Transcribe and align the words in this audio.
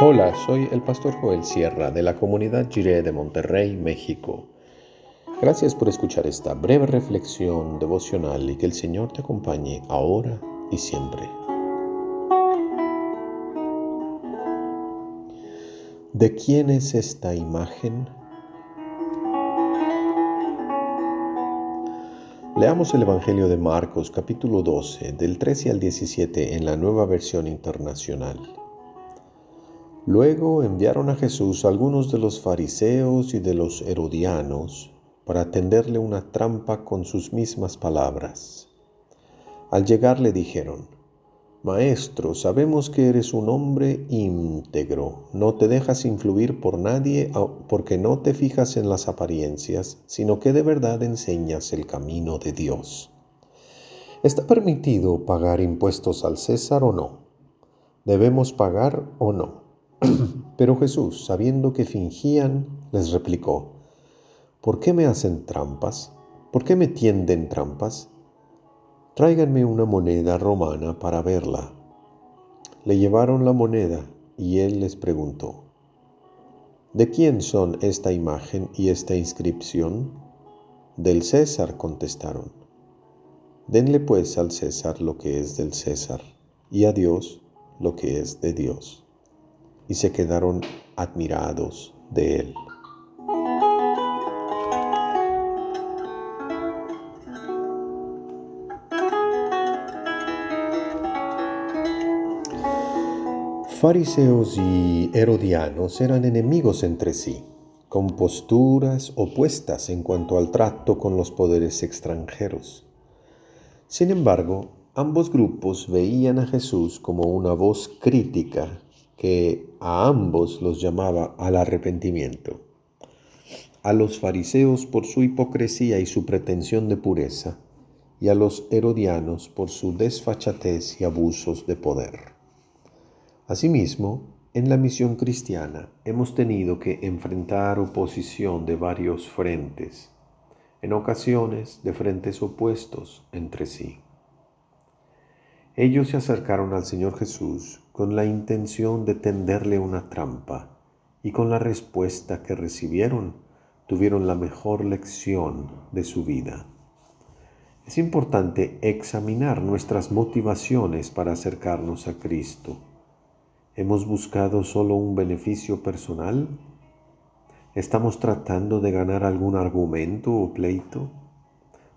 Hola, 0.00 0.32
soy 0.46 0.68
el 0.70 0.80
pastor 0.80 1.12
Joel 1.20 1.42
Sierra 1.42 1.90
de 1.90 2.04
la 2.04 2.14
comunidad 2.14 2.70
Jiré 2.70 3.02
de 3.02 3.10
Monterrey, 3.10 3.74
México. 3.74 4.46
Gracias 5.42 5.74
por 5.74 5.88
escuchar 5.88 6.24
esta 6.24 6.54
breve 6.54 6.86
reflexión 6.86 7.80
devocional 7.80 8.48
y 8.48 8.54
que 8.54 8.66
el 8.66 8.74
Señor 8.74 9.10
te 9.10 9.22
acompañe 9.22 9.82
ahora 9.88 10.40
y 10.70 10.78
siempre. 10.78 11.28
¿De 16.12 16.32
quién 16.36 16.70
es 16.70 16.94
esta 16.94 17.34
imagen? 17.34 18.08
Leamos 22.56 22.94
el 22.94 23.02
Evangelio 23.02 23.48
de 23.48 23.56
Marcos 23.56 24.12
capítulo 24.12 24.62
12 24.62 25.14
del 25.14 25.38
13 25.38 25.70
al 25.70 25.80
17 25.80 26.54
en 26.54 26.64
la 26.64 26.76
nueva 26.76 27.04
versión 27.04 27.48
internacional. 27.48 28.38
Luego 30.08 30.62
enviaron 30.62 31.10
a 31.10 31.16
Jesús 31.16 31.66
algunos 31.66 32.10
de 32.10 32.16
los 32.16 32.40
fariseos 32.40 33.34
y 33.34 33.40
de 33.40 33.52
los 33.52 33.82
herodianos 33.82 34.90
para 35.26 35.50
tenderle 35.50 35.98
una 35.98 36.32
trampa 36.32 36.82
con 36.82 37.04
sus 37.04 37.34
mismas 37.34 37.76
palabras. 37.76 38.68
Al 39.70 39.84
llegar 39.84 40.18
le 40.18 40.32
dijeron, 40.32 40.88
Maestro, 41.62 42.34
sabemos 42.34 42.88
que 42.88 43.10
eres 43.10 43.34
un 43.34 43.50
hombre 43.50 44.06
íntegro, 44.08 45.24
no 45.34 45.56
te 45.56 45.68
dejas 45.68 46.06
influir 46.06 46.58
por 46.58 46.78
nadie 46.78 47.30
porque 47.68 47.98
no 47.98 48.20
te 48.20 48.32
fijas 48.32 48.78
en 48.78 48.88
las 48.88 49.08
apariencias, 49.08 49.98
sino 50.06 50.40
que 50.40 50.54
de 50.54 50.62
verdad 50.62 51.02
enseñas 51.02 51.74
el 51.74 51.86
camino 51.86 52.38
de 52.38 52.52
Dios. 52.52 53.10
¿Está 54.22 54.46
permitido 54.46 55.26
pagar 55.26 55.60
impuestos 55.60 56.24
al 56.24 56.38
César 56.38 56.82
o 56.82 56.94
no? 56.94 57.18
¿Debemos 58.06 58.54
pagar 58.54 59.04
o 59.18 59.34
no? 59.34 59.67
Pero 60.56 60.76
Jesús, 60.76 61.24
sabiendo 61.24 61.72
que 61.72 61.84
fingían, 61.84 62.66
les 62.92 63.10
replicó, 63.10 63.72
¿por 64.60 64.80
qué 64.80 64.92
me 64.92 65.06
hacen 65.06 65.46
trampas? 65.46 66.12
¿Por 66.52 66.64
qué 66.64 66.76
me 66.76 66.88
tienden 66.88 67.48
trampas? 67.48 68.10
Tráiganme 69.14 69.64
una 69.64 69.84
moneda 69.84 70.38
romana 70.38 70.98
para 70.98 71.22
verla. 71.22 71.72
Le 72.84 72.98
llevaron 72.98 73.44
la 73.44 73.52
moneda 73.52 74.08
y 74.36 74.60
él 74.60 74.80
les 74.80 74.96
preguntó, 74.96 75.64
¿de 76.92 77.10
quién 77.10 77.40
son 77.40 77.78
esta 77.80 78.12
imagen 78.12 78.70
y 78.74 78.90
esta 78.90 79.16
inscripción? 79.16 80.12
Del 80.96 81.22
César 81.22 81.76
contestaron. 81.76 82.52
Denle 83.66 84.00
pues 84.00 84.38
al 84.38 84.50
César 84.50 85.00
lo 85.00 85.18
que 85.18 85.38
es 85.38 85.56
del 85.56 85.72
César 85.72 86.22
y 86.70 86.84
a 86.84 86.92
Dios 86.92 87.42
lo 87.80 87.94
que 87.94 88.18
es 88.18 88.40
de 88.40 88.52
Dios 88.54 89.07
y 89.88 89.94
se 89.94 90.12
quedaron 90.12 90.60
admirados 90.96 91.94
de 92.10 92.36
él. 92.36 92.54
Fariseos 103.80 104.58
y 104.58 105.08
herodianos 105.14 106.00
eran 106.00 106.24
enemigos 106.24 106.82
entre 106.82 107.14
sí, 107.14 107.44
con 107.88 108.08
posturas 108.08 109.12
opuestas 109.14 109.88
en 109.88 110.02
cuanto 110.02 110.36
al 110.36 110.50
trato 110.50 110.98
con 110.98 111.16
los 111.16 111.30
poderes 111.30 111.84
extranjeros. 111.84 112.84
Sin 113.86 114.10
embargo, 114.10 114.72
ambos 114.96 115.30
grupos 115.30 115.88
veían 115.88 116.40
a 116.40 116.46
Jesús 116.48 116.98
como 116.98 117.28
una 117.28 117.52
voz 117.52 117.88
crítica 118.00 118.80
que 119.18 119.68
a 119.80 120.06
ambos 120.06 120.62
los 120.62 120.80
llamaba 120.80 121.34
al 121.38 121.56
arrepentimiento. 121.56 122.60
A 123.82 123.92
los 123.92 124.20
fariseos 124.20 124.86
por 124.86 125.06
su 125.06 125.24
hipocresía 125.24 125.98
y 125.98 126.06
su 126.06 126.24
pretensión 126.24 126.88
de 126.88 126.96
pureza, 126.96 127.58
y 128.20 128.28
a 128.28 128.34
los 128.34 128.66
herodianos 128.70 129.48
por 129.48 129.70
su 129.70 129.96
desfachatez 129.96 131.00
y 131.00 131.04
abusos 131.04 131.66
de 131.66 131.76
poder. 131.76 132.32
Asimismo, 133.48 134.22
en 134.54 134.68
la 134.68 134.76
misión 134.76 135.16
cristiana 135.16 135.90
hemos 136.04 136.34
tenido 136.34 136.78
que 136.78 137.00
enfrentar 137.02 137.80
oposición 137.80 138.66
de 138.66 138.76
varios 138.76 139.28
frentes, 139.28 140.10
en 140.80 140.92
ocasiones 140.92 141.80
de 141.82 141.92
frentes 141.92 142.40
opuestos 142.40 143.24
entre 143.32 143.66
sí. 143.66 143.98
Ellos 145.74 146.08
se 146.08 146.16
acercaron 146.16 146.72
al 146.72 146.84
Señor 146.84 147.16
Jesús 147.18 147.80
con 147.98 148.14
la 148.14 148.24
intención 148.24 149.04
de 149.04 149.16
tenderle 149.16 149.80
una 149.80 150.08
trampa 150.08 150.78
y 151.20 151.32
con 151.32 151.50
la 151.50 151.58
respuesta 151.58 152.44
que 152.44 152.54
recibieron 152.54 153.34
tuvieron 153.88 154.28
la 154.28 154.36
mejor 154.36 154.84
lección 154.84 155.66
de 155.90 156.04
su 156.04 156.24
vida. 156.24 156.64
Es 157.88 157.98
importante 157.98 158.78
examinar 158.82 159.62
nuestras 159.62 160.12
motivaciones 160.12 161.10
para 161.10 161.32
acercarnos 161.32 162.06
a 162.06 162.20
Cristo. 162.20 162.76
¿Hemos 163.74 164.06
buscado 164.06 164.62
solo 164.62 164.94
un 164.94 165.16
beneficio 165.16 165.82
personal? 165.82 166.56
¿Estamos 167.74 168.20
tratando 168.20 168.78
de 168.78 168.92
ganar 168.92 169.24
algún 169.24 169.56
argumento 169.56 170.32
o 170.32 170.54
pleito? 170.54 171.10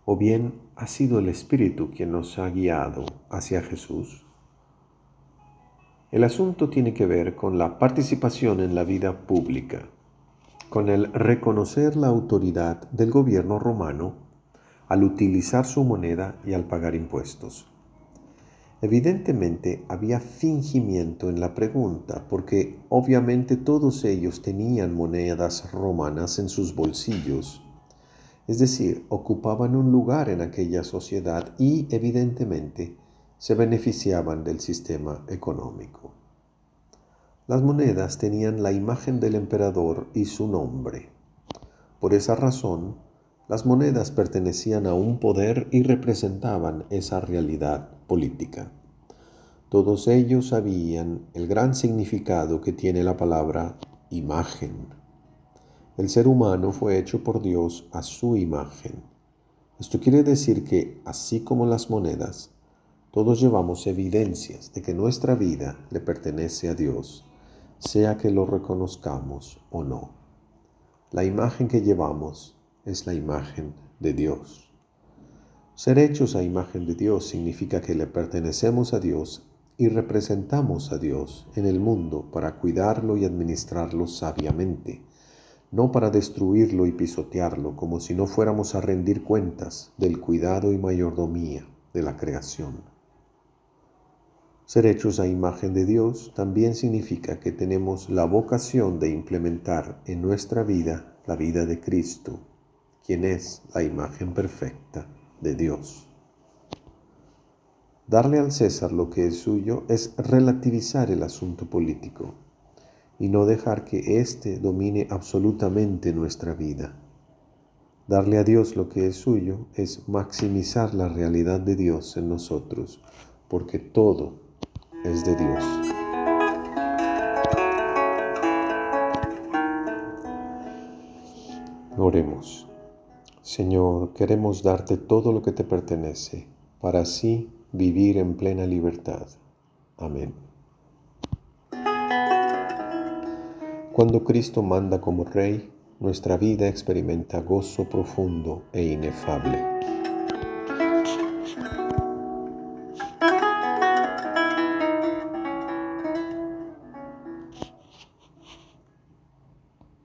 ¿O 0.05 0.17
bien 0.17 0.63
ha 0.75 0.87
sido 0.87 1.19
el 1.19 1.29
Espíritu 1.29 1.91
quien 1.91 2.11
nos 2.11 2.39
ha 2.39 2.49
guiado 2.49 3.05
hacia 3.29 3.61
Jesús? 3.61 4.25
El 6.11 6.23
asunto 6.23 6.69
tiene 6.69 6.93
que 6.93 7.05
ver 7.05 7.35
con 7.35 7.57
la 7.57 7.79
participación 7.79 8.59
en 8.59 8.75
la 8.75 8.83
vida 8.83 9.25
pública, 9.25 9.87
con 10.69 10.89
el 10.89 11.11
reconocer 11.13 11.95
la 11.95 12.07
autoridad 12.07 12.89
del 12.91 13.11
gobierno 13.11 13.59
romano 13.59 14.13
al 14.89 15.03
utilizar 15.03 15.65
su 15.65 15.83
moneda 15.83 16.35
y 16.45 16.53
al 16.53 16.65
pagar 16.65 16.95
impuestos. 16.95 17.65
Evidentemente 18.81 19.85
había 19.87 20.19
fingimiento 20.19 21.29
en 21.29 21.39
la 21.39 21.55
pregunta, 21.55 22.25
porque 22.29 22.77
obviamente 22.89 23.55
todos 23.55 24.03
ellos 24.03 24.41
tenían 24.41 24.93
monedas 24.93 25.71
romanas 25.71 26.39
en 26.39 26.49
sus 26.49 26.75
bolsillos 26.75 27.61
es 28.51 28.59
decir, 28.59 29.05
ocupaban 29.07 29.77
un 29.77 29.91
lugar 29.91 30.27
en 30.29 30.41
aquella 30.41 30.83
sociedad 30.83 31.53
y 31.57 31.87
evidentemente 31.89 32.97
se 33.41 33.55
beneficiaban 33.55 34.43
del 34.43 34.59
sistema 34.59 35.25
económico. 35.27 36.11
Las 37.47 37.63
monedas 37.63 38.19
tenían 38.19 38.61
la 38.61 38.71
imagen 38.71 39.19
del 39.19 39.33
emperador 39.33 40.09
y 40.13 40.25
su 40.25 40.47
nombre. 40.47 41.09
Por 41.99 42.13
esa 42.13 42.35
razón, 42.35 42.97
las 43.47 43.65
monedas 43.65 44.11
pertenecían 44.11 44.85
a 44.85 44.93
un 44.93 45.17
poder 45.17 45.67
y 45.71 45.81
representaban 45.81 46.85
esa 46.91 47.19
realidad 47.19 47.89
política. 48.05 48.71
Todos 49.69 50.07
ellos 50.07 50.49
sabían 50.49 51.25
el 51.33 51.47
gran 51.47 51.73
significado 51.73 52.61
que 52.61 52.73
tiene 52.73 53.03
la 53.03 53.17
palabra 53.17 53.75
imagen. 54.11 54.85
El 55.97 56.09
ser 56.09 56.27
humano 56.27 56.73
fue 56.73 56.99
hecho 56.99 57.23
por 57.23 57.41
Dios 57.41 57.89
a 57.91 58.03
su 58.03 58.37
imagen. 58.37 59.01
Esto 59.79 59.99
quiere 59.99 60.21
decir 60.21 60.63
que, 60.63 61.01
así 61.05 61.39
como 61.39 61.65
las 61.65 61.89
monedas, 61.89 62.51
todos 63.11 63.41
llevamos 63.41 63.87
evidencias 63.87 64.71
de 64.73 64.81
que 64.81 64.93
nuestra 64.93 65.35
vida 65.35 65.77
le 65.89 65.99
pertenece 65.99 66.69
a 66.69 66.75
Dios, 66.75 67.25
sea 67.77 68.17
que 68.17 68.31
lo 68.31 68.45
reconozcamos 68.45 69.59
o 69.69 69.83
no. 69.83 70.11
La 71.11 71.25
imagen 71.25 71.67
que 71.67 71.81
llevamos 71.81 72.55
es 72.85 73.05
la 73.05 73.13
imagen 73.13 73.73
de 73.99 74.13
Dios. 74.13 74.71
Ser 75.75 75.99
hechos 75.99 76.35
a 76.35 76.43
imagen 76.43 76.85
de 76.85 76.95
Dios 76.95 77.27
significa 77.27 77.81
que 77.81 77.95
le 77.95 78.07
pertenecemos 78.07 78.93
a 78.93 78.99
Dios 78.99 79.47
y 79.77 79.89
representamos 79.89 80.91
a 80.91 80.97
Dios 80.97 81.47
en 81.55 81.65
el 81.65 81.79
mundo 81.79 82.29
para 82.31 82.55
cuidarlo 82.59 83.17
y 83.17 83.25
administrarlo 83.25 84.07
sabiamente 84.07 85.01
no 85.71 85.91
para 85.93 86.09
destruirlo 86.09 86.85
y 86.85 86.91
pisotearlo, 86.91 87.77
como 87.77 88.01
si 88.01 88.13
no 88.13 88.27
fuéramos 88.27 88.75
a 88.75 88.81
rendir 88.81 89.23
cuentas 89.23 89.93
del 89.97 90.19
cuidado 90.19 90.73
y 90.73 90.77
mayordomía 90.77 91.65
de 91.93 92.03
la 92.03 92.17
creación. 92.17 92.90
Ser 94.71 94.85
hechos 94.85 95.19
a 95.19 95.27
imagen 95.27 95.73
de 95.73 95.83
Dios 95.83 96.31
también 96.33 96.75
significa 96.75 97.41
que 97.41 97.51
tenemos 97.51 98.09
la 98.09 98.23
vocación 98.23 99.01
de 99.01 99.09
implementar 99.09 100.01
en 100.05 100.21
nuestra 100.21 100.63
vida 100.63 101.17
la 101.25 101.35
vida 101.35 101.65
de 101.65 101.81
Cristo, 101.81 102.39
quien 103.05 103.25
es 103.25 103.63
la 103.75 103.83
imagen 103.83 104.33
perfecta 104.33 105.05
de 105.41 105.55
Dios. 105.55 106.07
Darle 108.07 108.39
al 108.39 108.53
César 108.53 108.93
lo 108.93 109.09
que 109.09 109.27
es 109.27 109.39
suyo 109.39 109.83
es 109.89 110.13
relativizar 110.15 111.11
el 111.11 111.23
asunto 111.23 111.69
político 111.69 112.35
y 113.19 113.27
no 113.27 113.45
dejar 113.45 113.83
que 113.83 114.21
éste 114.21 114.57
domine 114.57 115.05
absolutamente 115.09 116.13
nuestra 116.13 116.53
vida. 116.53 116.97
Darle 118.07 118.37
a 118.37 118.45
Dios 118.45 118.77
lo 118.77 118.87
que 118.87 119.07
es 119.07 119.17
suyo 119.17 119.67
es 119.75 120.07
maximizar 120.07 120.93
la 120.93 121.09
realidad 121.09 121.59
de 121.59 121.75
Dios 121.75 122.15
en 122.15 122.29
nosotros, 122.29 123.01
porque 123.49 123.77
todo 123.77 124.40
es 125.03 125.25
de 125.25 125.35
Dios. 125.35 125.63
Oremos. 131.97 132.67
Señor, 133.41 134.13
queremos 134.13 134.63
darte 134.63 134.97
todo 134.97 135.31
lo 135.31 135.41
que 135.41 135.51
te 135.51 135.63
pertenece, 135.63 136.47
para 136.79 137.01
así 137.01 137.49
vivir 137.71 138.17
en 138.17 138.35
plena 138.35 138.65
libertad. 138.65 139.27
Amén. 139.97 140.33
Cuando 143.93 144.23
Cristo 144.23 144.63
manda 144.63 145.01
como 145.01 145.25
Rey, 145.25 145.69
nuestra 145.99 146.37
vida 146.37 146.67
experimenta 146.67 147.41
gozo 147.41 147.89
profundo 147.89 148.63
e 148.71 148.83
inefable. 148.83 149.71